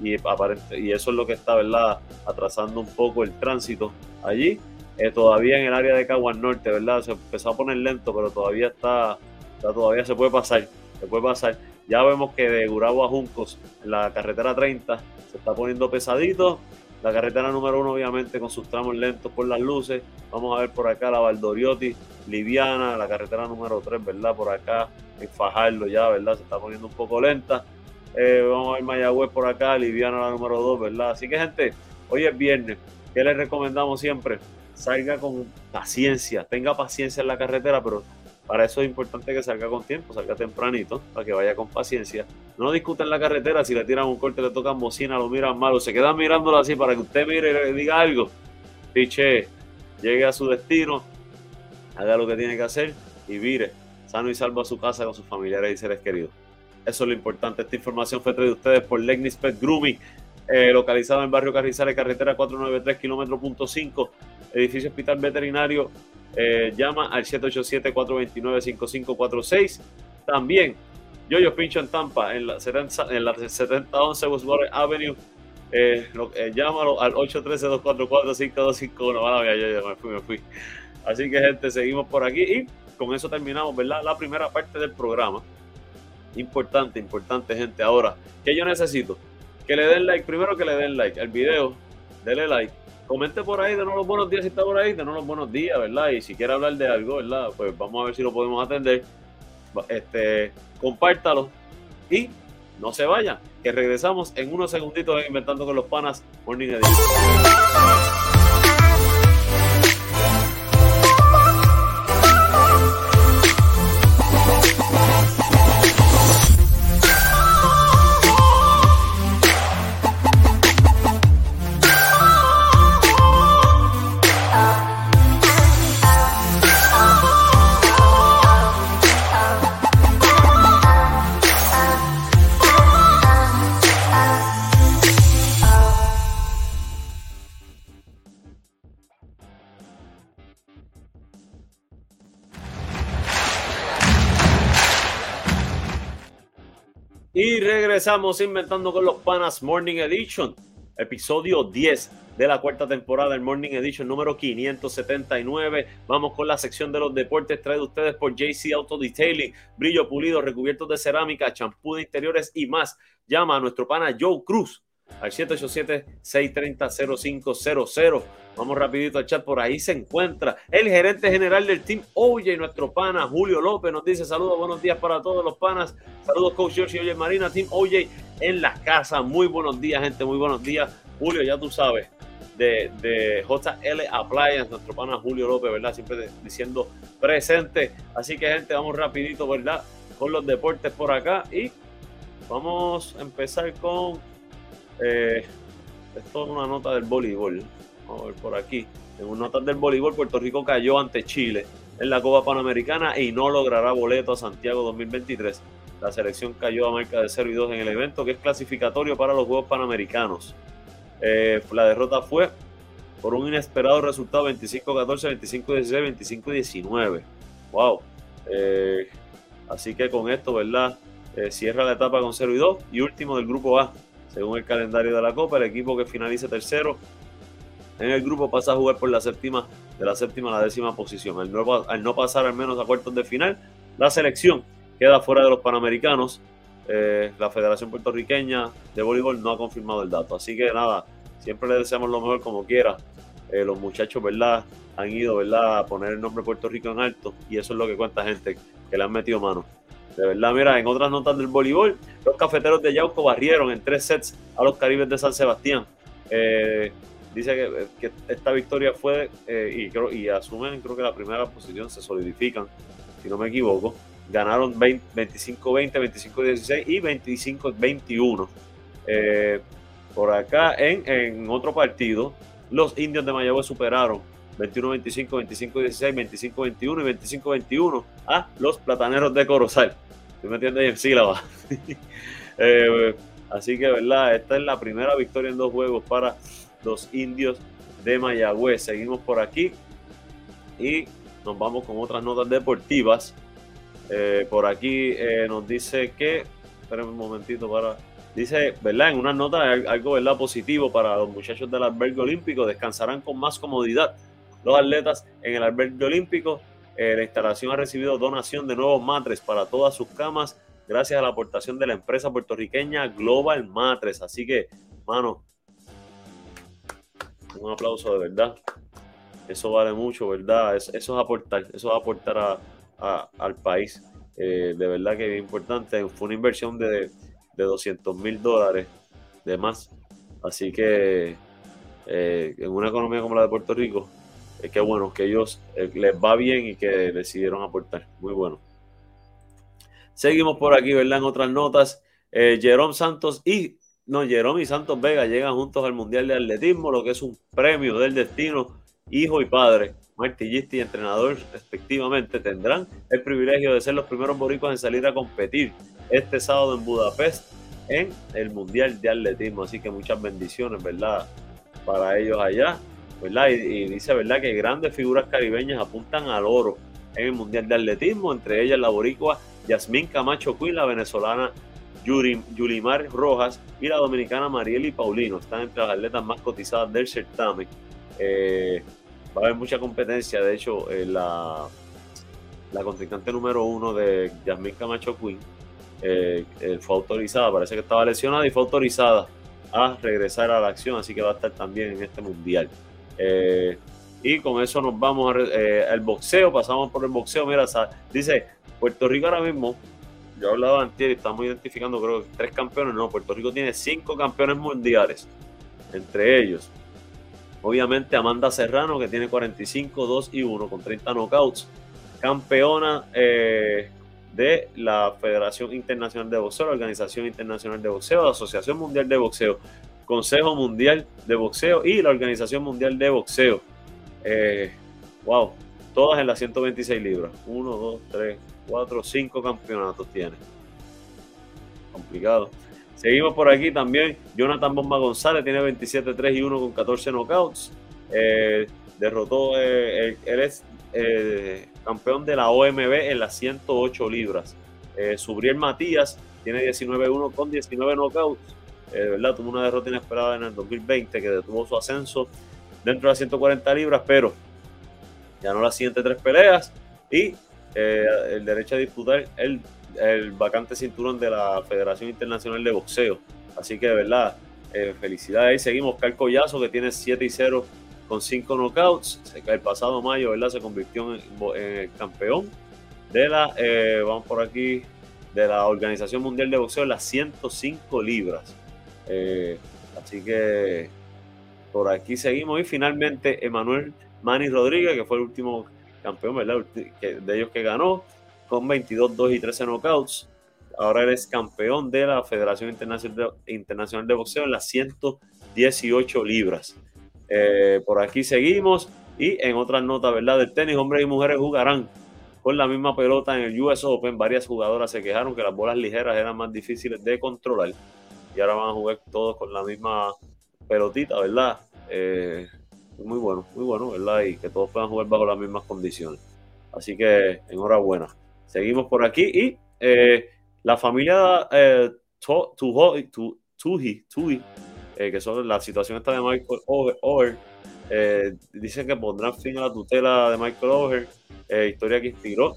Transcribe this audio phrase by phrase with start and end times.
[0.00, 2.00] y, aparente, y eso es lo que está, ¿verdad?
[2.26, 3.92] Atrasando un poco el tránsito
[4.22, 4.58] allí.
[4.96, 7.02] Eh, todavía en el área de Caguas Norte, ¿verdad?
[7.02, 9.18] Se empezó a poner lento, pero todavía está,
[9.60, 10.66] todavía se puede pasar,
[10.98, 11.58] se puede pasar.
[11.88, 14.98] Ya vemos que de Gurabo a Juncos, en la carretera 30,
[15.32, 16.60] se está poniendo pesadito.
[17.02, 20.02] La carretera número 1, obviamente, con sus tramos lentos por las luces.
[20.30, 21.96] Vamos a ver por acá la Valdoriotti,
[22.28, 24.36] Liviana, la carretera número 3, ¿verdad?
[24.36, 24.88] Por acá,
[25.20, 26.36] en Fajardo ya, ¿verdad?
[26.36, 27.64] Se está poniendo un poco lenta.
[28.14, 31.10] Eh, vamos a ver Mayagüez por acá, Liviana la número 2, ¿verdad?
[31.10, 31.74] Así que, gente,
[32.08, 32.78] hoy es viernes.
[33.12, 34.38] ¿Qué les recomendamos siempre?
[34.74, 38.04] Salga con paciencia, tenga paciencia en la carretera, pero
[38.46, 42.26] para eso es importante que salga con tiempo, salga tempranito, para que vaya con paciencia.
[42.58, 45.80] No discuten la carretera, si le tiran un corte, le tocan bocina, lo miran malo,
[45.80, 48.30] se quedan mirándolo así para que usted mire y le diga algo.
[48.92, 49.48] Piche,
[50.02, 51.02] llegue a su destino,
[51.96, 52.94] haga lo que tiene que hacer
[53.28, 53.82] y vire
[54.12, 56.30] sano y salvo a su casa con sus familiares y seres queridos.
[56.84, 57.62] Eso es lo importante.
[57.62, 59.98] Esta información fue traída de ustedes por Legnis Pet Grooming,
[60.48, 64.10] eh, localizado en barrio Carrizales, carretera 493, kilómetro punto 5,
[64.54, 65.90] edificio hospital veterinario.
[66.34, 69.80] Eh, llama al 787-429-5546.
[70.26, 70.74] También,
[71.28, 72.56] yo, yo pincho en Tampa, en la,
[73.10, 75.14] en la 7011 Westwater Avenue.
[75.70, 79.44] Eh, eh, llámalo al 813-244-5251.
[79.44, 80.40] ya, ya, me fui, me fui.
[81.04, 82.66] Así que, gente, seguimos por aquí y
[82.96, 84.02] con eso terminamos, ¿verdad?
[84.04, 85.42] La primera parte del programa.
[86.36, 87.82] Importante, importante, gente.
[87.82, 89.18] Ahora, ¿qué yo necesito?
[89.66, 91.74] Que le den like, primero que le den like al video,
[92.24, 92.72] denle like.
[93.12, 95.78] Comente por ahí, denos los buenos días si está por ahí, denos los buenos días,
[95.78, 96.08] ¿verdad?
[96.08, 97.50] Y si quiere hablar de algo, ¿verdad?
[97.54, 99.04] Pues vamos a ver si lo podemos atender.
[99.86, 100.50] Este,
[100.80, 101.50] compártalo
[102.08, 102.30] y
[102.80, 108.01] no se vayan, que regresamos en unos segunditos Inventando con los Panas Morning Edition.
[148.02, 150.56] Regresamos inventando con los panas Morning Edition,
[150.98, 155.86] episodio 10 de la cuarta temporada del Morning Edition número 579.
[156.08, 160.42] Vamos con la sección de los deportes traído ustedes por JC Auto Detailing, brillo pulido,
[160.42, 162.98] recubiertos de cerámica, champú de interiores y más.
[163.28, 164.82] Llama a nuestro pana Joe Cruz
[165.20, 168.22] al 787-630-0500.
[168.56, 172.92] Vamos rapidito al chat, por ahí se encuentra el gerente general del Team OJ, nuestro
[172.92, 175.94] pana Julio López, nos dice saludos, buenos días para todos los panas,
[176.26, 178.08] saludos Coach George y Oye Marina, Team OJ
[178.40, 180.94] en la casa, muy buenos días gente, muy buenos días.
[181.18, 182.08] Julio, ya tú sabes,
[182.56, 185.94] de, de JL Appliance, nuestro pana Julio López, ¿verdad?
[185.94, 186.88] Siempre diciendo
[187.20, 187.92] presente.
[188.14, 189.82] Así que gente, vamos rapidito, ¿verdad?
[190.18, 191.70] Con los deportes por acá y
[192.48, 194.20] vamos a empezar con
[195.00, 195.44] eh,
[196.16, 197.62] esto es una nota del voleibol.
[198.06, 198.86] Vamos a ver por aquí.
[199.18, 201.66] En una nota del voleibol, Puerto Rico cayó ante Chile
[201.98, 205.60] en la Copa Panamericana y no logrará boleto a Santiago 2023.
[206.00, 209.16] La selección cayó a marca de 0 y 2 en el evento que es clasificatorio
[209.16, 210.54] para los Juegos Panamericanos.
[211.20, 212.50] Eh, la derrota fue
[213.20, 217.22] por un inesperado resultado 25-14, 25-16, 25-19.
[217.70, 218.00] Wow.
[218.50, 219.08] Eh,
[219.68, 220.98] así que con esto, ¿verdad?
[221.48, 223.90] Cierra la etapa con 0 y 2 y último del grupo A
[224.32, 225.58] según el calendario de la Copa.
[225.58, 226.96] El equipo que finalice tercero
[227.98, 229.66] en el grupo pasa a jugar por la séptima,
[229.98, 231.38] de la séptima a la décima posición.
[231.40, 233.58] Al no, pasar al menos a cuartos de final,
[233.98, 234.64] la selección
[234.98, 236.40] queda fuera de los Panamericanos.
[236.88, 240.34] Eh, la Federación Puertorriqueña de Voleibol no ha confirmado el dato.
[240.34, 241.04] Así que nada,
[241.38, 242.96] siempre le deseamos lo mejor como quiera.
[243.52, 244.64] Eh, los muchachos, ¿verdad?
[244.96, 245.78] Han ido, ¿verdad?
[245.78, 248.56] A poner el nombre Puerto Rico en alto y eso es lo que cuenta gente
[248.90, 249.64] que le han metido mano.
[250.16, 254.04] De verdad, mira, en otras notas del voleibol, los cafeteros de Yauco barrieron en tres
[254.04, 255.86] sets a los Caribes de San Sebastián.
[256.30, 256.92] Eh,
[257.34, 261.88] dice que, esta victoria fue, eh, y, creo, y asumen, creo que la primera posición
[261.88, 262.66] se solidifican,
[263.22, 263.94] si no me equivoco.
[264.30, 268.48] Ganaron 25-20, 25-16 y 25-21.
[269.06, 269.60] Eh,
[270.14, 272.34] por acá, en, en otro partido,
[272.70, 275.28] los indios de Mayagüez superaron 21-25,
[275.72, 279.94] 25-16, 25-21 y 25-21 a los plataneros de Corozal.
[280.40, 280.90] ¿Tú me entiendes?
[280.90, 281.42] En sílaba.
[282.58, 283.14] eh,
[283.50, 284.34] así que, ¿verdad?
[284.34, 286.36] Esta es la primera victoria en dos juegos para
[286.84, 287.58] los indios
[288.04, 288.82] de Mayagüez.
[288.82, 289.72] Seguimos por aquí
[290.78, 291.06] y
[291.44, 293.34] nos vamos con otras notas deportivas.
[294.10, 296.44] Eh, por aquí eh, nos dice que,
[296.82, 297.96] espérenme un momentito para,
[298.34, 299.10] dice, ¿verdad?
[299.10, 300.36] En una nota algo, ¿verdad?
[300.36, 304.14] Positivo para los muchachos del albergue olímpico, descansarán con más comodidad
[304.64, 306.60] los atletas en el albergue olímpico.
[306.96, 311.22] Eh, la instalación ha recibido donación de nuevos matres para todas sus camas gracias a
[311.22, 314.20] la aportación de la empresa puertorriqueña Global Matres.
[314.22, 314.68] Así que,
[315.06, 315.44] mano,
[317.58, 318.56] un aplauso de verdad.
[319.48, 320.76] Eso vale mucho, ¿verdad?
[320.76, 322.60] Eso, es aportar, eso va a aportar
[323.38, 324.02] al país.
[324.36, 326.06] Eh, de verdad que es importante.
[326.08, 327.10] Fue una inversión de,
[327.56, 328.86] de 200 mil dólares
[329.44, 329.90] de más.
[330.42, 331.36] Así que
[332.06, 334.08] eh, en una economía como la de Puerto Rico,
[334.70, 338.06] que bueno, que ellos eh, les va bien y que decidieron aportar.
[338.20, 338.60] Muy bueno.
[340.14, 341.18] Seguimos por aquí, ¿verdad?
[341.18, 345.92] En otras notas, eh, Jerome Santos y no, Jerome y Santos Vega llegan juntos al
[345.92, 348.66] Mundial de Atletismo, lo que es un premio del destino,
[349.10, 349.94] hijo y padre.
[350.16, 355.14] martillista y entrenador respectivamente, tendrán el privilegio de ser los primeros boricos en salir a
[355.14, 355.72] competir
[356.10, 357.52] este sábado en Budapest
[357.88, 359.62] en el Mundial de Atletismo.
[359.62, 361.28] Así que muchas bendiciones, ¿verdad?
[361.86, 362.78] Para ellos allá,
[363.24, 364.40] Y, dice, ¿verdad?
[364.40, 366.76] Que grandes figuras caribeñas apuntan al oro
[367.14, 369.38] en el Mundial de Atletismo, entre ellas la boricua
[369.68, 371.52] Yasmín Camacho Quinn, la venezolana
[372.04, 375.38] Yulimar Rojas y la dominicana Marieli Paulino.
[375.38, 377.68] Están entre las atletas más cotizadas del certamen.
[378.18, 378.82] Eh,
[379.36, 380.42] va a haber mucha competencia.
[380.42, 381.66] De hecho, eh, la,
[382.72, 385.38] la contrincante número uno de Yasmín Camacho Quinn
[386.02, 386.44] eh,
[386.80, 389.28] fue autorizada, parece que estaba lesionada y fue autorizada
[389.72, 392.68] a regresar a la acción, así que va a estar también en este mundial.
[394.22, 395.34] Y con eso nos vamos
[395.90, 397.46] al boxeo, pasamos por el boxeo.
[397.46, 397.66] Mira,
[398.12, 398.46] dice
[398.78, 399.76] Puerto Rico ahora mismo
[400.42, 404.16] yo hablaba antes y estamos identificando creo que tres campeones, no, Puerto Rico tiene cinco
[404.16, 405.28] campeones mundiales,
[405.92, 406.68] entre ellos,
[407.62, 411.68] obviamente Amanda Serrano que tiene 45, 2 y 1 con 30 knockouts,
[412.20, 413.88] campeona eh,
[414.34, 419.16] de la Federación Internacional de Boxeo, la Organización Internacional de Boxeo, la Asociación Mundial de
[419.16, 419.58] Boxeo,
[420.04, 423.60] Consejo Mundial de Boxeo y la Organización Mundial de Boxeo.
[424.24, 424.72] Eh,
[425.24, 425.52] wow,
[425.94, 427.32] todas en las 126 libras.
[427.46, 430.36] 1, 2, 3, 4, 5 campeonatos tiene.
[431.92, 432.50] Complicado.
[432.96, 434.16] Seguimos por aquí también.
[434.36, 437.72] Jonathan Bomba González tiene 27, 3 y 1 con 14 knockouts.
[438.12, 438.66] Eh,
[438.98, 444.56] derrotó, eh, él es eh, campeón de la OMB en las 108 libras.
[445.16, 448.40] Subriel Matías tiene 19-1 con 19 knockouts.
[448.92, 449.34] ¿Verdad?
[449.34, 452.28] Tuvo una derrota inesperada en el 2020 que detuvo su ascenso
[452.84, 454.32] dentro de las 140 libras, pero
[455.42, 456.72] ganó las siguientes tres peleas
[457.10, 457.34] y
[457.74, 459.60] eh, el derecho a disputar el,
[460.00, 463.18] el, vacante cinturón de la Federación Internacional de Boxeo.
[463.56, 464.36] Así que de verdad,
[464.72, 465.62] eh, felicidades.
[465.62, 467.64] Seguimos Oscar Collazo, que tiene 7 y 0
[468.08, 469.20] con 5 knockouts.
[469.46, 470.48] El pasado mayo, ¿verdad?
[470.48, 472.48] Se convirtió en, campeón
[473.12, 474.82] de la, eh, vamos por aquí,
[475.34, 478.54] de la Organización Mundial de Boxeo las 105 libras.
[479.06, 480.88] Así que
[481.72, 482.60] por aquí seguimos.
[482.60, 485.66] Y finalmente, Emanuel Manny Rodríguez, que fue el último
[486.02, 486.64] campeón, ¿verdad?
[486.74, 488.04] De ellos que ganó
[488.48, 490.28] con 22, 2 y 13 knockouts.
[490.78, 496.76] Ahora eres campeón de la Federación Internacional de, Boxeo en las 118 libras.
[497.28, 498.88] Eh, por aquí seguimos
[499.18, 500.38] y en otras notas, ¿verdad?
[500.38, 501.88] Del tenis, hombres y mujeres jugarán
[502.42, 504.18] con la misma pelota en el US Open.
[504.18, 507.72] Varias jugadoras se quejaron que las bolas ligeras eran más difíciles de controlar
[508.34, 510.12] y ahora van a jugar todos con la misma
[510.68, 511.60] pelotita, ¿verdad?
[511.88, 512.46] Eh,
[512.98, 514.22] muy bueno, muy bueno, ¿verdad?
[514.22, 516.20] Y que todos puedan jugar bajo las mismas condiciones.
[516.72, 518.08] Así que enhorabuena.
[518.46, 520.28] Seguimos por aquí y eh,
[520.62, 521.90] la familia eh,
[522.20, 524.04] Tuhi,
[524.96, 527.36] eh, que son la situación está de Michael Over,
[527.90, 531.08] eh, dicen que pondrán fin a la tutela de Michael Over,
[531.68, 532.56] historia que inspiró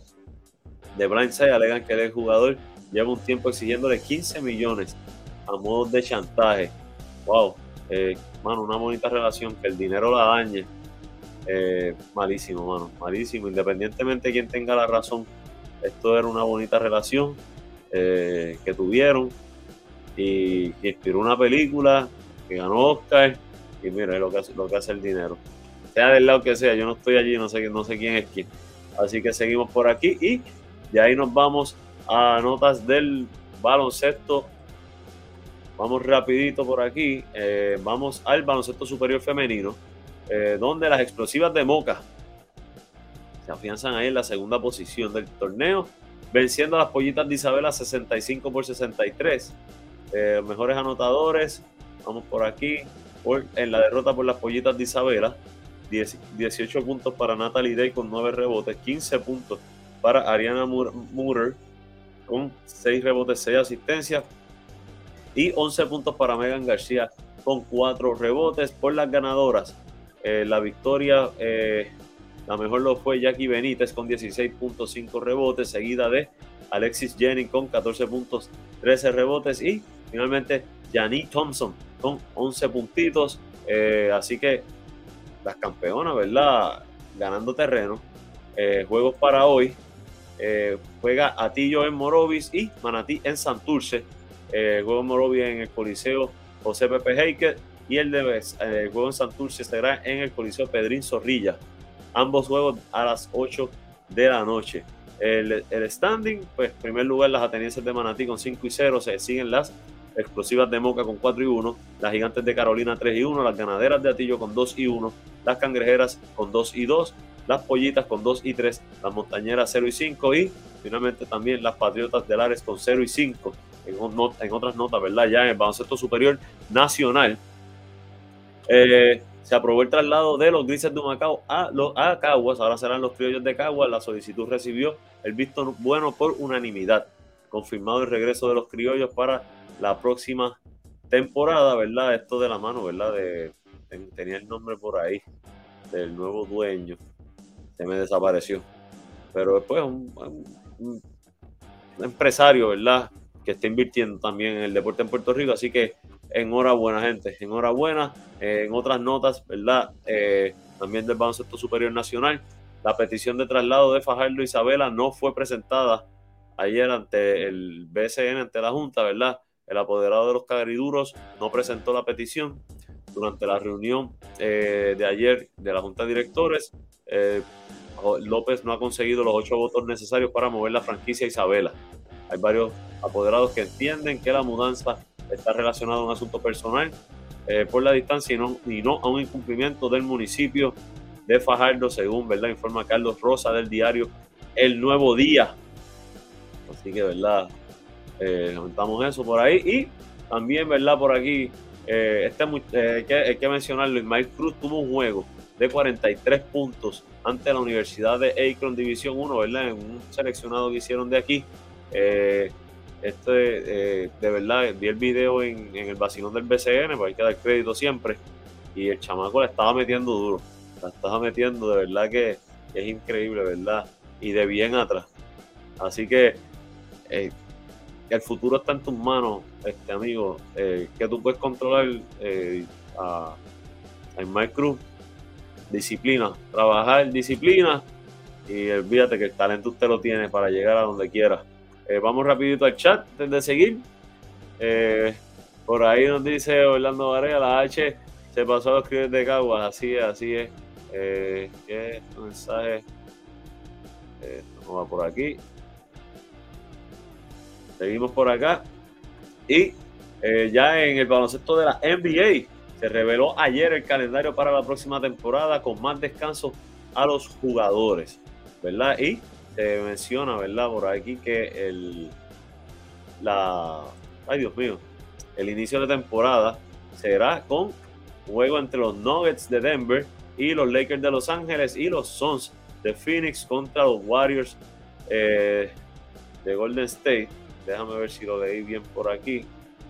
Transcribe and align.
de 0.97 1.07
Blindside, 1.07 1.51
alegan 1.51 1.83
que 1.83 1.93
el 1.93 2.11
jugador 2.11 2.57
lleva 2.91 3.11
un 3.11 3.19
tiempo 3.19 3.49
exigiéndole 3.49 3.99
15 3.99 4.41
millones 4.41 4.95
a 5.47 5.57
modo 5.57 5.85
de 5.85 6.03
chantaje. 6.03 6.69
Wow, 7.25 7.55
eh, 7.89 8.17
mano, 8.43 8.63
una 8.63 8.77
bonita 8.77 9.09
relación, 9.09 9.55
que 9.55 9.67
el 9.67 9.77
dinero 9.77 10.11
la 10.15 10.25
dañe. 10.25 10.65
Eh, 11.47 11.95
malísimo, 12.13 12.65
mano, 12.65 12.91
malísimo. 12.99 13.47
Independientemente 13.47 14.29
de 14.29 14.33
quién 14.33 14.47
tenga 14.47 14.75
la 14.75 14.87
razón, 14.87 15.25
esto 15.81 16.17
era 16.17 16.27
una 16.27 16.43
bonita 16.43 16.79
relación 16.79 17.35
eh, 17.91 18.57
que 18.65 18.73
tuvieron 18.73 19.29
y, 20.17 20.73
inspiró 20.81 21.19
una 21.19 21.37
película 21.37 22.07
que 22.47 22.55
ganó 22.55 22.91
Oscar. 22.91 23.37
Y 23.83 23.89
mira, 23.89 24.17
lo 24.17 24.31
que 24.31 24.39
hace, 24.39 24.53
lo 24.53 24.67
que 24.67 24.77
hace 24.77 24.91
el 24.91 25.01
dinero. 25.01 25.37
Sea 25.93 26.09
del 26.09 26.25
lado 26.25 26.41
que 26.41 26.55
sea, 26.55 26.73
yo 26.75 26.85
no 26.85 26.93
estoy 26.93 27.17
allí, 27.17 27.37
no 27.37 27.47
sé, 27.47 27.69
no 27.69 27.83
sé 27.83 27.97
quién 27.97 28.15
es 28.15 28.25
quién. 28.33 28.47
Así 29.01 29.21
que 29.21 29.31
seguimos 29.33 29.69
por 29.71 29.87
aquí 29.87 30.17
y 30.19 30.41
de 30.91 31.01
ahí 31.01 31.15
nos 31.15 31.33
vamos 31.33 31.75
a 32.07 32.39
notas 32.41 32.85
del 32.85 33.27
baloncesto 33.61 34.45
Vamos 35.77 36.05
rapidito 36.05 36.65
por 36.65 36.81
aquí. 36.81 37.23
Eh, 37.33 37.77
vamos 37.83 38.21
al 38.25 38.43
baloncesto 38.43 38.85
superior 38.85 39.21
femenino, 39.21 39.75
eh, 40.29 40.57
donde 40.59 40.89
las 40.89 41.01
explosivas 41.01 41.53
de 41.53 41.65
Moca 41.65 42.01
se 43.45 43.51
afianzan 43.51 43.93
ahí 43.93 44.07
en 44.07 44.13
la 44.13 44.23
segunda 44.23 44.59
posición 44.59 45.13
del 45.13 45.27
torneo, 45.27 45.87
venciendo 46.31 46.77
a 46.77 46.79
las 46.79 46.89
pollitas 46.89 47.27
de 47.27 47.35
Isabela 47.35 47.71
65 47.71 48.51
por 48.51 48.65
63. 48.65 49.53
Eh, 50.13 50.41
mejores 50.47 50.77
anotadores, 50.77 51.61
vamos 52.05 52.23
por 52.23 52.43
aquí, 52.45 52.79
en 53.55 53.71
la 53.71 53.81
derrota 53.81 54.15
por 54.15 54.25
las 54.25 54.37
pollitas 54.37 54.77
de 54.77 54.83
Isabela, 54.83 55.35
18 55.89 56.83
puntos 56.83 57.13
para 57.13 57.35
Natalie 57.35 57.75
Day 57.75 57.91
con 57.91 58.09
9 58.09 58.31
rebotes, 58.31 58.77
15 58.77 59.19
puntos 59.19 59.59
para 60.01 60.31
Ariana 60.31 60.65
Murer 60.65 61.53
con 62.25 62.51
6 62.65 63.03
rebotes, 63.03 63.39
6 63.41 63.57
asistencias, 63.57 64.23
y 65.35 65.51
11 65.55 65.85
puntos 65.87 66.15
para 66.15 66.37
Megan 66.37 66.65
García 66.65 67.11
con 67.43 67.61
4 67.61 68.15
rebotes 68.15 68.71
por 68.71 68.95
las 68.95 69.11
ganadoras. 69.11 69.75
Eh, 70.23 70.45
la 70.45 70.59
victoria, 70.59 71.29
eh, 71.37 71.91
la 72.47 72.57
mejor 72.57 72.81
lo 72.81 72.95
fue 72.95 73.19
Jackie 73.19 73.47
Benítez 73.47 73.93
con 73.93 74.07
16.5 74.07 75.21
rebotes, 75.21 75.69
seguida 75.69 76.09
de 76.09 76.29
Alexis 76.71 77.15
Jennings 77.15 77.51
con 77.51 77.67
14 77.67 78.07
puntos, 78.07 78.49
13 78.81 79.11
rebotes 79.11 79.61
y 79.61 79.83
finalmente 80.09 80.63
Janie 80.91 81.27
Thompson 81.29 81.75
con 82.01 82.17
11 82.33 82.69
puntitos. 82.69 83.39
Eh, 83.67 84.09
así 84.11 84.39
que 84.39 84.63
las 85.43 85.57
campeonas, 85.57 86.15
¿verdad? 86.15 86.83
Ganando 87.19 87.53
terreno. 87.53 88.01
juegos 88.87 89.15
para 89.15 89.45
hoy. 89.45 89.75
juega 91.01 91.35
Atillo 91.37 91.85
en 91.85 91.93
Morovis 91.93 92.49
y 92.53 92.71
Manatí 92.81 93.21
en 93.23 93.37
Santurce 93.37 94.03
el 94.51 94.83
juego 94.83 95.03
Morovia 95.03 95.49
en 95.49 95.61
el 95.61 95.69
Coliseo 95.69 96.31
José 96.63 96.87
Pepe 96.87 97.19
Heiker 97.21 97.57
y 97.87 97.97
el, 97.97 98.11
de, 98.11 98.41
el 98.61 98.89
juego 98.89 99.07
en 99.07 99.13
Santurce 99.13 99.63
será 99.63 100.01
en 100.03 100.19
el 100.19 100.31
Coliseo 100.31 100.67
Pedrín 100.67 101.03
Zorrilla. 101.03 101.57
Ambos 102.13 102.47
juegos 102.47 102.79
a 102.91 103.05
las 103.05 103.29
8 103.31 103.69
de 104.09 104.29
la 104.29 104.43
noche. 104.43 104.83
El, 105.19 105.63
standing, 105.89 106.41
pues 106.55 106.71
primer 106.71 107.05
lugar 107.05 107.29
las 107.29 107.43
atenienses 107.43 107.83
de 107.85 107.93
Manatí 107.93 108.25
con 108.25 108.37
5 108.37 108.65
y 108.65 108.69
0, 108.69 108.99
se 108.99 109.19
siguen 109.19 109.51
las 109.51 109.71
explosivas 110.17 110.69
de 110.69 110.79
Moca 110.79 111.03
con 111.03 111.17
4 111.17 111.43
y 111.43 111.47
1, 111.47 111.77
las 112.01 112.11
gigantes 112.11 112.43
de 112.43 112.55
Carolina 112.55 112.97
3 112.97 113.17
y 113.17 113.23
1, 113.23 113.43
las 113.43 113.55
ganaderas 113.55 114.01
de 114.01 114.09
Atillo 114.09 114.39
con 114.39 114.53
2 114.53 114.79
y 114.79 114.87
1, 114.87 115.13
las 115.45 115.57
cangrejeras 115.57 116.19
con 116.35 116.51
2 116.51 116.75
y 116.75 116.85
2, 116.85 117.13
las 117.47 117.61
Pollitas 117.63 118.05
con 118.05 118.23
2 118.23 118.41
y 118.43 118.53
3, 118.53 118.81
las 119.03 119.13
Montañeras 119.13 119.69
0 119.71 119.87
y 119.87 119.91
5 119.91 120.35
y 120.35 120.51
finalmente 120.83 121.25
también 121.25 121.61
las 121.61 121.75
Patriotas 121.75 122.27
de 122.27 122.37
Lares 122.37 122.61
con 122.61 122.79
0 122.79 123.03
y 123.03 123.07
5. 123.07 123.53
En, 123.85 124.53
otras 124.53 124.75
notas, 124.75 125.01
¿verdad? 125.01 125.27
Ya 125.27 125.43
en 125.43 125.49
el 125.49 125.57
baloncesto 125.57 125.97
superior 125.97 126.39
nacional. 126.69 127.37
Eh, 128.67 129.21
se 129.43 129.53
aprobó 129.53 129.83
el 129.83 129.89
traslado 129.89 130.37
de 130.37 130.49
los 130.49 130.65
grises 130.65 130.91
de 130.91 130.99
Humacao 130.99 131.43
a, 131.47 131.69
los, 131.71 131.93
a 131.95 132.19
Caguas, 132.19 132.59
ahora 132.59 132.79
serán 132.79 133.01
los 133.01 133.13
criollos 133.13 133.43
de 133.43 133.55
Caguas. 133.55 133.89
La 133.89 134.01
solicitud 134.01 134.47
recibió 134.49 134.97
el 135.23 135.33
visto 135.33 135.75
bueno 135.79 136.11
por 136.11 136.35
unanimidad. 136.39 137.05
Confirmado 137.49 138.01
el 138.01 138.09
regreso 138.09 138.49
de 138.49 138.55
los 138.55 138.67
criollos 138.67 139.11
para 139.13 139.43
la 139.79 139.99
próxima 139.99 140.59
temporada, 141.09 141.75
¿verdad? 141.75 142.15
Esto 142.15 142.39
de 142.39 142.49
la 142.49 142.57
mano, 142.57 142.83
¿verdad? 142.83 143.13
Tenía 144.15 144.37
el 144.37 144.47
nombre 144.47 144.77
por 144.77 144.99
ahí 144.99 145.21
del 145.91 146.15
nuevo 146.15 146.45
dueño. 146.45 146.97
Se 147.77 147.85
me 147.85 147.95
desapareció. 147.95 148.61
Pero 149.33 149.55
después 149.55 149.83
un, 149.83 150.11
un, 150.79 151.01
empresario, 151.99 152.69
¿verdad? 152.69 153.11
Que 153.45 153.51
está 153.51 153.67
invirtiendo 153.67 154.19
también 154.19 154.57
en 154.57 154.63
el 154.63 154.73
deporte 154.73 155.03
en 155.03 155.09
Puerto 155.09 155.33
Rico. 155.33 155.53
Así 155.53 155.71
que 155.71 155.93
enhorabuena, 156.31 157.01
gente. 157.01 157.37
Enhorabuena. 157.39 158.13
Eh, 158.41 158.65
en 158.65 158.73
otras 158.73 158.99
notas, 158.99 159.45
¿verdad? 159.47 159.91
Eh, 160.05 160.53
también 160.79 161.05
del 161.05 161.15
Baloncesto 161.15 161.57
Superior 161.57 161.91
Nacional. 161.91 162.41
La 162.83 162.97
petición 162.97 163.37
de 163.37 163.47
traslado 163.47 163.93
de 163.93 164.01
Fajardo 164.01 164.41
Isabela 164.43 164.89
no 164.89 165.11
fue 165.11 165.33
presentada 165.33 166.05
ayer 166.57 166.89
ante 166.89 167.47
el 167.47 167.87
BCN, 167.89 168.37
ante 168.37 168.61
la 168.61 168.71
Junta, 168.71 169.03
¿verdad? 169.03 169.39
El 169.67 169.77
apoderado 169.77 170.27
de 170.27 170.33
los 170.33 170.45
cagriduros 170.45 171.15
no 171.39 171.51
presentó 171.51 171.93
la 171.93 172.05
petición 172.05 172.61
durante 173.13 173.47
la 173.47 173.57
reunión 173.57 174.11
eh, 174.37 174.95
de 174.97 175.05
ayer 175.05 175.49
de 175.57 175.73
la 175.73 175.81
Junta 175.81 176.03
de 176.03 176.09
Directores. 176.09 176.71
López 178.21 178.63
no 178.63 178.73
ha 178.73 178.79
conseguido 178.79 179.23
los 179.23 179.33
ocho 179.33 179.57
votos 179.57 179.85
necesarios 179.85 180.31
para 180.31 180.49
mover 180.49 180.71
la 180.71 180.81
franquicia 180.81 181.25
Isabela. 181.25 181.73
Hay 182.29 182.39
varios 182.39 182.71
apoderados 183.01 183.51
que 183.51 183.61
entienden 183.61 184.19
que 184.19 184.31
la 184.31 184.43
mudanza 184.43 184.97
está 185.31 185.53
relacionada 185.53 185.99
a 185.99 186.03
un 186.03 186.11
asunto 186.11 186.39
personal 186.39 186.91
eh, 187.47 187.65
por 187.69 187.83
la 187.83 187.91
distancia 187.91 188.35
y 188.35 188.37
no, 188.37 188.57
y 188.65 188.81
no 188.81 188.99
a 188.99 189.07
un 189.07 189.21
incumplimiento 189.21 189.89
del 189.89 190.01
municipio 190.01 190.73
de 191.27 191.39
Fajardo, 191.39 191.89
según 191.89 192.27
verdad 192.27 192.49
informa 192.49 192.85
Carlos 192.85 193.19
Rosa 193.19 193.51
del 193.51 193.69
diario 193.69 194.09
El 194.55 194.79
Nuevo 194.79 195.15
Día. 195.15 195.53
Así 196.71 196.91
que, 196.91 197.03
¿verdad? 197.03 197.49
Eh, 198.19 198.57
eso 199.07 199.23
por 199.23 199.39
ahí. 199.39 199.55
Y 199.57 199.87
también, 200.29 200.67
¿verdad? 200.69 200.97
Por 200.97 201.15
aquí, 201.15 201.51
eh, 201.87 202.29
este, 202.29 202.43
hay, 202.43 203.03
que, 203.03 203.13
hay, 203.13 203.35
que, 203.37 203.49
mencionarlo, 203.49 203.99
Ismael 203.99 204.27
Cruz 204.29 204.55
tuvo 204.61 204.79
un 204.79 204.91
juego 204.91 205.25
de 205.59 205.69
43 205.69 206.41
puntos 206.41 207.03
ante 207.23 207.53
la 207.53 207.59
Universidad 207.59 208.19
de 208.19 208.51
Akron 208.51 208.75
División 208.75 209.17
1, 209.17 209.37
¿verdad? 209.37 209.69
En 209.69 209.73
un 209.73 210.01
seleccionado 210.09 210.69
que 210.69 210.77
hicieron 210.77 211.09
de 211.09 211.17
aquí. 211.17 211.43
Este, 211.91 213.31
de 213.41 214.29
verdad, 214.31 214.73
vi 214.79 214.87
el 214.87 214.95
video 214.95 215.43
en, 215.43 215.75
el 215.75 215.95
vacilón 215.95 216.33
del 216.33 216.43
BCN, 216.43 216.97
pues 216.97 217.09
hay 217.09 217.13
que 217.13 217.23
dar 217.23 217.37
crédito 217.37 217.73
siempre. 217.75 218.17
Y 218.75 218.89
el 218.89 218.99
chamaco 218.99 219.41
la 219.41 219.47
estaba 219.47 219.73
metiendo 219.73 220.11
duro. 220.11 220.41
La 220.81 220.89
estaba 220.89 221.19
metiendo, 221.19 221.69
de 221.69 221.85
verdad 221.85 222.09
que 222.09 222.37
es 222.73 222.87
increíble, 222.87 223.43
¿verdad? 223.43 223.85
Y 224.19 224.31
de 224.31 224.45
bien 224.45 224.75
atrás. 224.75 225.05
Así 225.79 226.07
que 226.07 226.35
eh, 227.09 227.31
el 228.09 228.21
futuro 228.21 228.57
está 228.57 228.73
en 228.73 228.81
tus 228.81 228.93
manos, 228.93 229.41
este 229.65 229.91
amigo. 229.91 230.37
que 230.55 231.07
tú 231.09 231.21
puedes 231.21 231.39
controlar 231.39 231.87
a, 232.97 233.35
a 234.17 234.25
Mike 234.25 234.53
Cruz 234.53 234.79
disciplina, 235.69 236.33
trabajar 236.51 237.11
disciplina 237.11 237.83
y 238.47 238.69
olvídate 238.69 239.17
que 239.17 239.25
el 239.25 239.33
talento 239.33 239.69
usted 239.69 239.87
lo 239.87 239.99
tiene 239.99 240.29
para 240.29 240.49
llegar 240.49 240.77
a 240.77 240.81
donde 240.81 241.09
quiera. 241.09 241.43
Eh, 241.87 241.99
vamos 241.99 242.25
rapidito 242.25 242.65
al 242.65 242.75
chat 242.75 243.05
antes 243.11 243.29
de 243.29 243.41
seguir. 243.41 243.77
Eh, 244.59 245.15
por 245.65 245.83
ahí 245.83 246.07
nos 246.07 246.23
dice 246.23 246.65
Orlando 246.65 247.09
Varela, 247.09 247.39
la 247.39 247.59
H 247.59 247.97
se 248.33 248.45
pasó 248.45 248.71
a 248.71 248.73
los 248.75 248.83
escribir 248.83 249.09
de 249.09 249.25
Caguas, 249.25 249.69
así 249.69 249.95
es, 249.95 250.03
así 250.03 250.35
es. 250.35 250.49
Eh, 250.93 251.49
¿Qué 251.67 252.01
mensaje? 252.17 252.83
Vamos 254.65 254.87
a 254.87 254.89
por 254.89 255.05
aquí. 255.05 255.37
Seguimos 257.77 258.11
por 258.11 258.29
acá. 258.29 258.63
Y 259.47 259.73
ya 260.51 260.83
en 260.83 260.97
el 260.97 261.05
baloncesto 261.05 261.55
de 261.57 261.65
la 261.65 261.79
NBA, 261.83 262.47
se 262.79 262.89
reveló 262.89 263.39
ayer 263.39 263.73
el 263.73 263.83
calendario 263.83 264.33
para 264.33 264.51
la 264.51 264.63
próxima 264.63 264.99
temporada 264.99 265.61
con 265.61 265.79
más 265.79 266.01
descanso 266.01 266.51
a 266.95 267.05
los 267.05 267.27
jugadores, 267.27 268.19
¿verdad? 268.63 268.97
Y 268.97 269.19
se 269.55 269.81
menciona, 269.81 270.37
¿verdad? 270.37 270.67
Por 270.69 270.87
aquí 270.87 271.17
que 271.17 271.67
el 271.67 272.09
la 273.21 273.83
ay 274.27 274.39
Dios 274.39 274.55
mío, 274.57 274.77
el 275.37 275.49
inicio 275.49 275.79
de 275.79 275.87
temporada 275.87 276.59
será 276.95 277.43
con 277.47 277.71
juego 278.27 278.59
entre 278.59 278.79
los 278.79 278.95
Nuggets 278.95 279.49
de 279.49 279.59
Denver 279.59 280.05
y 280.37 280.53
los 280.53 280.71
Lakers 280.71 281.01
de 281.01 281.11
Los 281.11 281.29
Ángeles 281.29 281.75
y 281.77 281.89
los 281.89 282.07
Suns 282.07 282.51
de 282.83 282.93
Phoenix 282.93 283.45
contra 283.45 283.83
los 283.83 284.01
Warriors 284.03 284.57
eh, 285.09 285.71
de 286.43 286.55
Golden 286.55 286.85
State. 286.85 287.29
Déjame 287.65 287.95
ver 287.95 288.11
si 288.11 288.25
lo 288.25 288.43
leí 288.43 288.61
bien 288.61 288.83
por 288.93 289.09
aquí. 289.11 289.45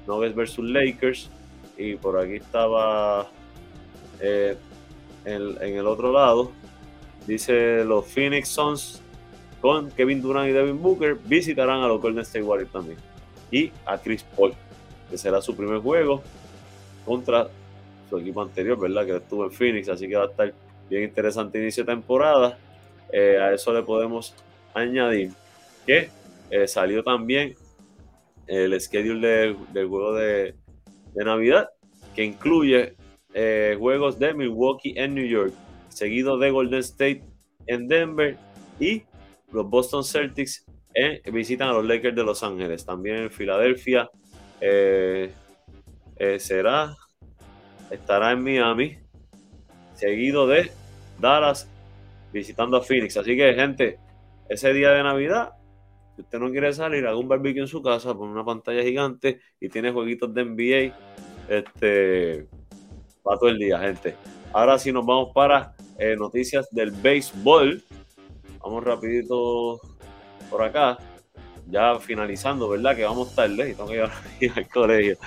Nuggets 0.08 0.36
versus 0.36 0.70
Lakers 0.70 1.30
y 1.78 1.96
por 1.96 2.18
aquí 2.18 2.36
estaba 2.36 3.28
eh, 4.20 4.56
en, 5.26 5.58
el 5.78 5.88
otro 5.88 6.12
lado, 6.12 6.52
dice 7.26 7.84
los 7.84 8.06
Phoenix 8.06 8.50
Suns 8.50 9.02
con 9.66 9.90
Kevin 9.90 10.22
Durant 10.22 10.48
y 10.48 10.54
Devin 10.54 10.80
Booker 10.80 11.16
visitarán 11.26 11.82
a 11.82 11.88
los 11.88 12.00
Golden 12.00 12.22
State 12.22 12.44
Warriors 12.44 12.72
también 12.72 13.00
y 13.50 13.72
a 13.88 13.98
Chris 13.98 14.22
Paul, 14.22 14.54
que 15.10 15.18
será 15.18 15.42
su 15.42 15.56
primer 15.56 15.80
juego 15.80 16.22
contra 17.04 17.48
su 18.08 18.20
equipo 18.20 18.44
anterior, 18.44 18.80
¿verdad? 18.80 19.08
Que 19.08 19.16
estuvo 19.16 19.44
en 19.44 19.52
Phoenix, 19.52 19.90
así 19.90 20.08
que 20.08 20.18
va 20.18 20.26
a 20.26 20.28
estar 20.28 20.54
bien 20.88 21.02
interesante 21.02 21.58
inicio 21.58 21.84
de 21.84 21.94
temporada. 21.94 22.60
Eh, 23.12 23.40
a 23.40 23.54
eso 23.56 23.74
le 23.74 23.82
podemos 23.82 24.36
añadir 24.76 25.32
que 25.88 26.12
eh, 26.52 26.68
salió 26.68 27.04
también 27.04 27.56
el 28.46 28.80
schedule 28.80 29.56
del 29.74 29.88
juego 29.88 30.14
de, 30.14 30.54
de 31.16 31.26
Navidad, 31.26 31.70
que 32.16 32.24
incluye 32.24 32.94
eh, 33.34 33.76
juegos 33.80 34.20
de 34.20 34.32
Milwaukee 34.36 34.94
en 34.96 35.16
New 35.16 35.26
York, 35.26 35.56
seguido 35.90 36.38
de 36.38 36.52
Golden 36.52 36.82
State 36.82 37.24
en 37.66 37.88
Denver 37.88 38.38
y 38.80 39.02
los 39.56 39.70
Boston 39.70 40.04
Celtics 40.04 40.66
visitan 41.32 41.70
a 41.70 41.74
los 41.74 41.86
Lakers 41.86 42.16
de 42.16 42.24
Los 42.24 42.44
Ángeles. 42.44 42.86
También 42.86 43.18
en 43.18 43.32
Filadelfia 43.32 44.10
eh, 44.62 45.32
eh, 46.18 46.40
será, 46.40 46.96
estará 47.90 48.32
en 48.32 48.44
Miami, 48.44 48.98
seguido 49.94 50.48
de 50.48 50.72
Dallas 51.20 51.70
visitando 52.32 52.78
a 52.78 52.82
Phoenix. 52.82 53.18
Así 53.18 53.36
que, 53.36 53.54
gente, 53.54 53.98
ese 54.50 54.74
día 54.74 54.92
de 54.92 55.04
Navidad 55.04 55.54
si 56.16 56.22
usted 56.22 56.40
no 56.40 56.50
quiere 56.50 56.72
salir, 56.72 57.06
haga 57.06 57.18
un 57.18 57.28
barbecue 57.28 57.62
en 57.62 57.68
su 57.68 57.82
casa, 57.82 58.14
pone 58.14 58.32
una 58.32 58.46
pantalla 58.46 58.82
gigante 58.82 59.42
y 59.60 59.68
tiene 59.68 59.92
jueguitos 59.92 60.34
de 60.34 60.46
NBA 60.46 60.96
este, 61.50 62.48
para 63.22 63.38
todo 63.38 63.50
el 63.50 63.60
día, 63.60 63.80
gente. 63.80 64.16
Ahora 64.54 64.80
sí 64.80 64.94
nos 64.94 65.06
vamos 65.06 65.32
para 65.34 65.74
eh, 66.00 66.16
noticias 66.18 66.70
del 66.72 66.92
béisbol. 66.92 67.84
Vamos 68.66 68.84
rapidito 68.84 69.80
por 70.50 70.64
acá 70.64 70.98
ya 71.70 72.00
finalizando, 72.00 72.68
¿verdad? 72.70 72.96
Que 72.96 73.04
vamos 73.04 73.36
tarde 73.36 73.70
y 73.70 73.76
tengo 73.76 73.90
que 73.90 74.08
ir 74.40 74.52
al 74.56 74.68
colegio. 74.70 75.18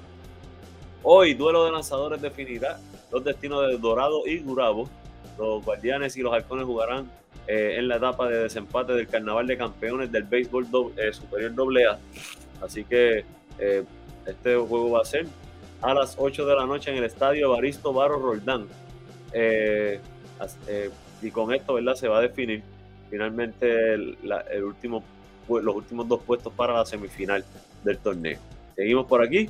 Hoy, 1.02 1.34
duelo 1.34 1.64
de 1.64 1.72
lanzadores 1.72 2.20
definirá 2.20 2.78
los 3.10 3.24
destinos 3.24 3.68
de 3.68 3.78
Dorado 3.78 4.26
y 4.26 4.38
Gurabo. 4.38 4.88
Los 5.38 5.64
guardianes 5.64 6.16
y 6.16 6.22
los 6.22 6.32
halcones 6.32 6.66
jugarán 6.66 7.10
eh, 7.46 7.76
en 7.78 7.88
la 7.88 7.96
etapa 7.96 8.28
de 8.28 8.42
desempate 8.42 8.92
del 8.92 9.08
Carnaval 9.08 9.46
de 9.46 9.56
Campeones 9.56 10.10
del 10.12 10.24
Béisbol 10.24 10.66
eh, 10.96 11.12
Superior 11.12 11.52
AA. 11.56 11.98
Así 12.64 12.84
que 12.84 13.24
eh, 13.58 13.84
este 14.26 14.56
juego 14.56 14.90
va 14.90 15.02
a 15.02 15.04
ser 15.04 15.26
a 15.80 15.94
las 15.94 16.16
8 16.18 16.44
de 16.44 16.54
la 16.56 16.66
noche 16.66 16.90
en 16.90 16.98
el 16.98 17.04
estadio 17.04 17.50
Baristo 17.50 17.92
Barro 17.92 18.18
Roldán 18.18 18.66
eh, 19.32 20.00
y 21.22 21.30
con 21.30 21.52
esto, 21.52 21.74
¿verdad? 21.74 21.94
Se 21.94 22.08
va 22.08 22.18
a 22.18 22.22
definir 22.22 22.62
finalmente 23.10 23.94
el, 23.94 24.16
último, 24.62 25.02
los 25.48 25.74
últimos 25.74 26.08
dos 26.08 26.22
puestos 26.22 26.52
para 26.52 26.74
la 26.74 26.86
semifinal 26.86 27.44
del 27.84 27.98
torneo. 27.98 28.38
Seguimos 28.76 29.06
por 29.06 29.22
aquí. 29.22 29.48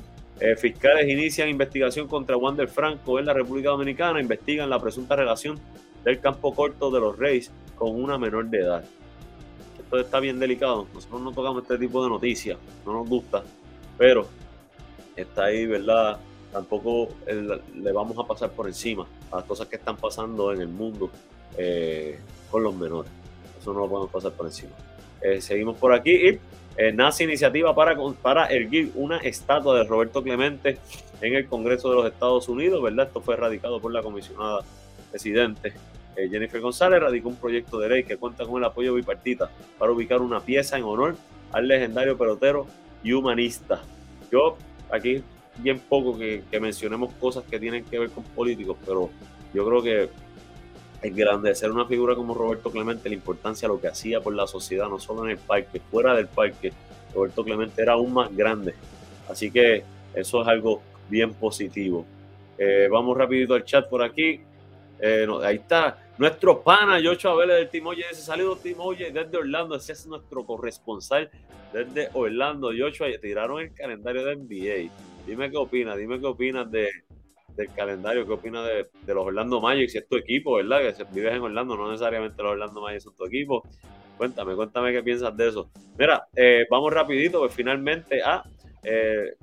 fiscales 0.57 1.07
inician 1.07 1.49
investigación 1.49 2.07
contra 2.07 2.37
Wander 2.37 2.67
Franco 2.67 3.19
en 3.19 3.25
la 3.25 3.33
República 3.33 3.69
Dominicana. 3.69 4.19
Investigan 4.19 4.69
la 4.69 4.79
presunta 4.79 5.15
relación 5.15 5.59
del 6.03 6.19
campo 6.19 6.53
corto 6.53 6.89
de 6.89 6.99
los 6.99 7.17
Reyes 7.17 7.51
con 7.75 7.95
una 8.01 8.17
menor 8.17 8.49
de 8.49 8.59
edad. 8.59 8.83
Esto 9.79 9.99
está 9.99 10.19
bien 10.19 10.39
delicado. 10.39 10.87
Nosotros 10.93 11.21
no 11.21 11.31
tocamos 11.31 11.63
este 11.63 11.77
tipo 11.77 12.03
de 12.03 12.09
noticias, 12.09 12.57
no 12.85 12.93
nos 12.93 13.09
gusta, 13.09 13.43
pero 13.97 14.27
está 15.15 15.45
ahí, 15.45 15.65
¿verdad? 15.65 16.19
Tampoco 16.51 17.09
le 17.27 17.91
vamos 17.91 18.17
a 18.17 18.23
pasar 18.25 18.51
por 18.51 18.67
encima 18.67 19.05
a 19.31 19.37
las 19.37 19.45
cosas 19.45 19.67
que 19.67 19.75
están 19.75 19.97
pasando 19.97 20.51
en 20.51 20.61
el 20.61 20.67
mundo 20.67 21.11
eh, 21.57 22.19
con 22.49 22.63
los 22.63 22.75
menores. 22.75 23.11
Eso 23.59 23.73
no 23.73 23.81
lo 23.81 23.89
podemos 23.89 24.11
pasar 24.11 24.31
por 24.31 24.47
encima. 24.47 24.71
Eh, 25.21 25.41
seguimos 25.41 25.77
por 25.77 25.93
aquí 25.93 26.11
y 26.11 26.39
eh, 26.77 26.91
nace 26.93 27.25
iniciativa 27.25 27.75
para, 27.75 27.95
para 28.21 28.47
erguir 28.47 28.91
una 28.95 29.17
estatua 29.17 29.77
de 29.77 29.83
Roberto 29.83 30.23
Clemente 30.23 30.77
en 31.21 31.35
el 31.35 31.47
Congreso 31.47 31.89
de 31.89 31.95
los 31.95 32.05
Estados 32.05 32.47
Unidos, 32.47 32.81
¿verdad? 32.81 33.07
Esto 33.07 33.21
fue 33.21 33.35
radicado 33.35 33.79
por 33.81 33.91
la 33.91 34.01
comisionada 34.01 34.61
presidente 35.11 35.73
eh, 36.19 36.27
Jennifer 36.29 36.59
González 36.59 36.99
radicó 36.99 37.29
un 37.29 37.37
proyecto 37.37 37.79
de 37.79 37.87
ley 37.87 38.03
que 38.03 38.17
cuenta 38.17 38.45
con 38.45 38.57
el 38.57 38.65
apoyo 38.65 38.93
bipartita 38.93 39.49
para 39.77 39.93
ubicar 39.93 40.21
una 40.21 40.41
pieza 40.41 40.77
en 40.77 40.83
honor 40.83 41.15
al 41.53 41.67
legendario 41.67 42.17
pelotero 42.17 42.67
y 43.03 43.13
humanista. 43.13 43.81
Yo 44.29 44.57
aquí 44.91 45.23
bien 45.61 45.79
poco 45.79 46.17
que, 46.17 46.43
mencionemos 46.59 47.13
cosas 47.19 47.43
que 47.43 47.59
tienen 47.59 47.85
que 47.85 47.99
ver 47.99 48.09
con 48.09 48.23
políticos, 48.23 48.77
pero 48.85 49.09
yo 49.53 49.65
creo 49.65 49.81
que 49.81 50.09
es 51.01 51.15
grande 51.15 51.55
ser 51.55 51.71
una 51.71 51.85
figura 51.85 52.15
como 52.15 52.33
Roberto 52.33 52.71
Clemente, 52.71 53.09
la 53.09 53.15
importancia 53.15 53.67
de 53.67 53.73
lo 53.73 53.81
que 53.81 53.87
hacía 53.87 54.21
por 54.21 54.35
la 54.35 54.47
sociedad, 54.47 54.89
no 54.89 54.99
solo 54.99 55.25
en 55.25 55.31
el 55.31 55.37
parque, 55.37 55.81
fuera 55.91 56.13
del 56.13 56.27
parque, 56.27 56.73
Roberto 57.13 57.43
Clemente 57.43 57.81
era 57.81 57.93
aún 57.93 58.13
más 58.13 58.35
grande. 58.35 58.75
Así 59.29 59.51
que 59.51 59.83
eso 60.13 60.41
es 60.41 60.47
algo 60.47 60.81
bien 61.09 61.33
positivo. 61.33 62.05
Eh, 62.57 62.87
vamos 62.91 63.17
rapidito 63.17 63.53
al 63.53 63.63
chat 63.63 63.87
por 63.87 64.03
aquí. 64.03 64.41
Eh, 65.01 65.25
ahí 65.43 65.55
está 65.55 65.97
nuestro 66.17 66.61
pana 66.61 66.99
Yocho 66.99 67.35
Vélez 67.37 67.57
del 67.57 67.69
Timoye. 67.69 68.03
Ese 68.11 68.21
salido 68.21 68.57
Timoye 68.57 69.11
desde 69.11 69.37
Orlando. 69.37 69.75
Ese 69.75 69.93
es 69.93 70.05
nuestro 70.07 70.45
corresponsal 70.45 71.29
desde 71.71 72.09
Orlando. 72.13 72.73
Yocho, 72.73 73.05
tiraron 73.21 73.61
el 73.61 73.73
calendario 73.73 74.25
de 74.25 74.35
NBA. 74.35 74.91
Dime 75.29 75.51
qué 75.51 75.57
opinas, 75.57 75.95
dime 75.95 76.19
qué 76.19 76.25
opinas 76.25 76.71
de, 76.71 76.89
del 77.55 77.71
calendario, 77.73 78.25
qué 78.25 78.33
opinas 78.33 78.65
de, 78.65 79.13
los 79.13 79.27
Orlando 79.27 79.61
Magic, 79.61 79.89
si 79.89 79.99
es 79.99 80.07
tu 80.07 80.17
equipo, 80.17 80.55
¿verdad? 80.55 80.95
Que 80.95 81.03
vives 81.11 81.33
en 81.33 81.41
Orlando, 81.41 81.77
no 81.77 81.91
necesariamente 81.91 82.41
los 82.41 82.53
Orlando 82.53 82.81
Magic 82.81 83.01
son 83.01 83.15
tu 83.15 83.25
equipo. 83.25 83.63
Cuéntame, 84.17 84.55
cuéntame 84.55 84.91
qué 84.91 85.03
piensas 85.03 85.35
de 85.37 85.49
eso. 85.49 85.69
Mira, 85.97 86.27
eh, 86.35 86.65
vamos 86.69 86.91
rapidito, 86.91 87.39
pues 87.39 87.53
finalmente 87.53 88.21
a 88.23 88.43
eh, 88.83 89.35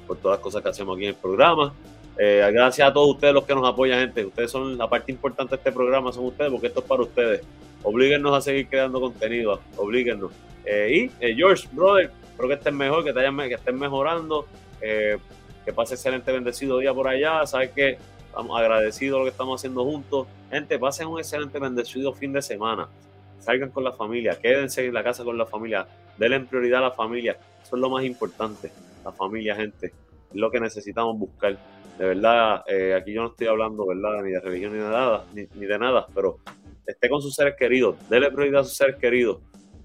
por 0.06 0.18
todas 0.18 0.38
las 0.38 0.44
cosas 0.44 0.62
que 0.62 0.70
hacemos 0.70 0.96
aquí 0.96 1.06
en 1.06 1.10
el 1.10 1.16
programa. 1.16 1.74
gracias 2.18 2.88
a 2.88 2.94
todos 2.94 3.16
ustedes 3.16 3.34
los 3.34 3.44
que 3.44 3.56
nos 3.56 3.68
apoyan, 3.68 4.00
gente. 4.00 4.26
Ustedes 4.26 4.52
son 4.52 4.78
la 4.78 4.88
parte 4.88 5.12
importante 5.12 5.52
de 5.52 5.58
este 5.58 5.72
programa, 5.72 6.12
son 6.12 6.26
ustedes, 6.26 6.52
porque 6.52 6.68
esto 6.68 6.82
es 6.82 6.86
para 6.86 7.02
ustedes 7.02 7.42
oblíguenos 7.84 8.36
a 8.36 8.42
seguir 8.42 8.68
creando 8.68 9.00
contenido, 9.00 9.60
oblíguenos. 9.78 10.32
Eh, 10.66 11.12
y 11.20 11.26
eh, 11.26 11.36
George, 11.36 11.68
brother, 11.72 12.12
espero 12.24 12.48
que 12.48 12.54
estén 12.56 12.78
mejor, 12.78 13.04
que, 13.04 13.14
te 13.14 13.72
mejorando, 13.72 14.46
eh, 14.82 15.18
que 15.66 15.74
pase 15.74 15.96
excelente, 15.96 16.32
bendecido 16.32 16.78
día 16.80 16.94
por 16.94 17.08
allá, 17.08 17.46
sabes 17.46 17.72
que 17.72 17.98
estamos 18.28 18.60
agradecidos 18.60 19.20
lo 19.20 19.26
que 19.26 19.32
estamos 19.32 19.60
haciendo 19.60 19.84
juntos. 19.84 20.28
Gente, 20.52 20.78
pasen 20.78 21.08
un 21.08 21.20
excelente, 21.20 21.60
bendecido 21.60 22.14
fin 22.14 22.34
de 22.34 22.42
semana. 22.42 22.88
Salgan 23.40 23.70
con 23.72 23.84
la 23.84 23.94
familia, 23.94 24.38
quédense 24.40 24.86
en 24.86 24.94
la 24.94 25.04
casa 25.04 25.24
con 25.24 25.38
la 25.38 25.46
familia, 25.46 25.88
denle 26.18 26.42
prioridad 26.42 26.80
a 26.80 26.90
la 26.90 26.92
familia. 26.92 27.38
Eso 27.64 27.76
es 27.76 27.82
lo 27.82 27.90
más 27.90 28.04
importante, 28.04 28.72
la 29.04 29.12
familia, 29.12 29.56
gente. 29.56 29.88
Es 29.88 30.36
lo 30.36 30.52
que 30.52 30.60
necesitamos 30.60 31.18
buscar. 31.18 31.58
De 31.98 32.06
verdad, 32.06 32.64
aquí 32.96 33.14
yo 33.14 33.24
no 33.24 33.30
estoy 33.30 33.48
hablando, 33.48 33.86
¿verdad? 33.86 34.24
Ni 34.24 34.32
de 34.32 34.40
religión 34.40 34.74
ni 34.74 34.80
de 34.80 34.90
nada, 34.90 35.26
ni, 35.34 35.48
ni 35.56 35.66
de 35.66 35.78
nada, 35.78 36.08
pero 36.14 36.40
esté 36.90 37.08
con 37.08 37.22
sus 37.22 37.36
seres 37.36 37.56
queridos, 37.56 37.96
déle 38.10 38.32
prioridad 38.32 38.62
a 38.62 38.64
sus 38.64 38.76
seres 38.76 38.96
queridos, 38.96 39.40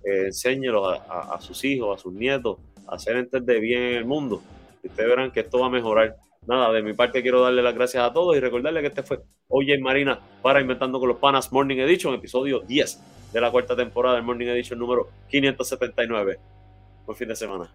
eh, 0.04 0.26
enséñelos 0.26 0.98
a, 1.08 1.38
sus 1.40 1.62
hijos, 1.64 1.98
a 1.98 2.02
sus 2.02 2.12
nietos, 2.12 2.58
a 2.86 2.94
hacer 2.94 3.16
entender 3.16 3.60
bien 3.60 3.82
el 3.82 4.04
mundo. 4.04 4.42
Y 4.82 4.88
ustedes 4.88 5.08
verán 5.08 5.30
que 5.30 5.40
esto 5.40 5.60
va 5.60 5.66
a 5.66 5.70
mejorar. 5.70 6.16
Nada, 6.46 6.72
de 6.72 6.82
mi 6.82 6.92
parte 6.92 7.22
quiero 7.22 7.42
darle 7.42 7.62
las 7.62 7.74
gracias 7.74 8.04
a 8.04 8.12
todos 8.12 8.36
y 8.36 8.40
recordarle 8.40 8.82
que 8.82 8.88
este 8.88 9.02
fue 9.02 9.20
Oye 9.48 9.78
Marina 9.78 10.18
para 10.42 10.60
Inventando 10.60 11.00
con 11.00 11.08
los 11.08 11.18
Panas 11.18 11.50
Morning 11.52 11.78
Edition, 11.78 12.14
episodio 12.14 12.60
10 12.60 13.32
de 13.32 13.40
la 13.40 13.50
cuarta 13.50 13.74
temporada 13.74 14.16
del 14.16 14.24
Morning 14.24 14.48
Edition 14.48 14.78
número 14.78 15.08
579. 15.30 16.38
Buen 17.06 17.16
fin 17.16 17.28
de 17.28 17.36
semana. 17.36 17.70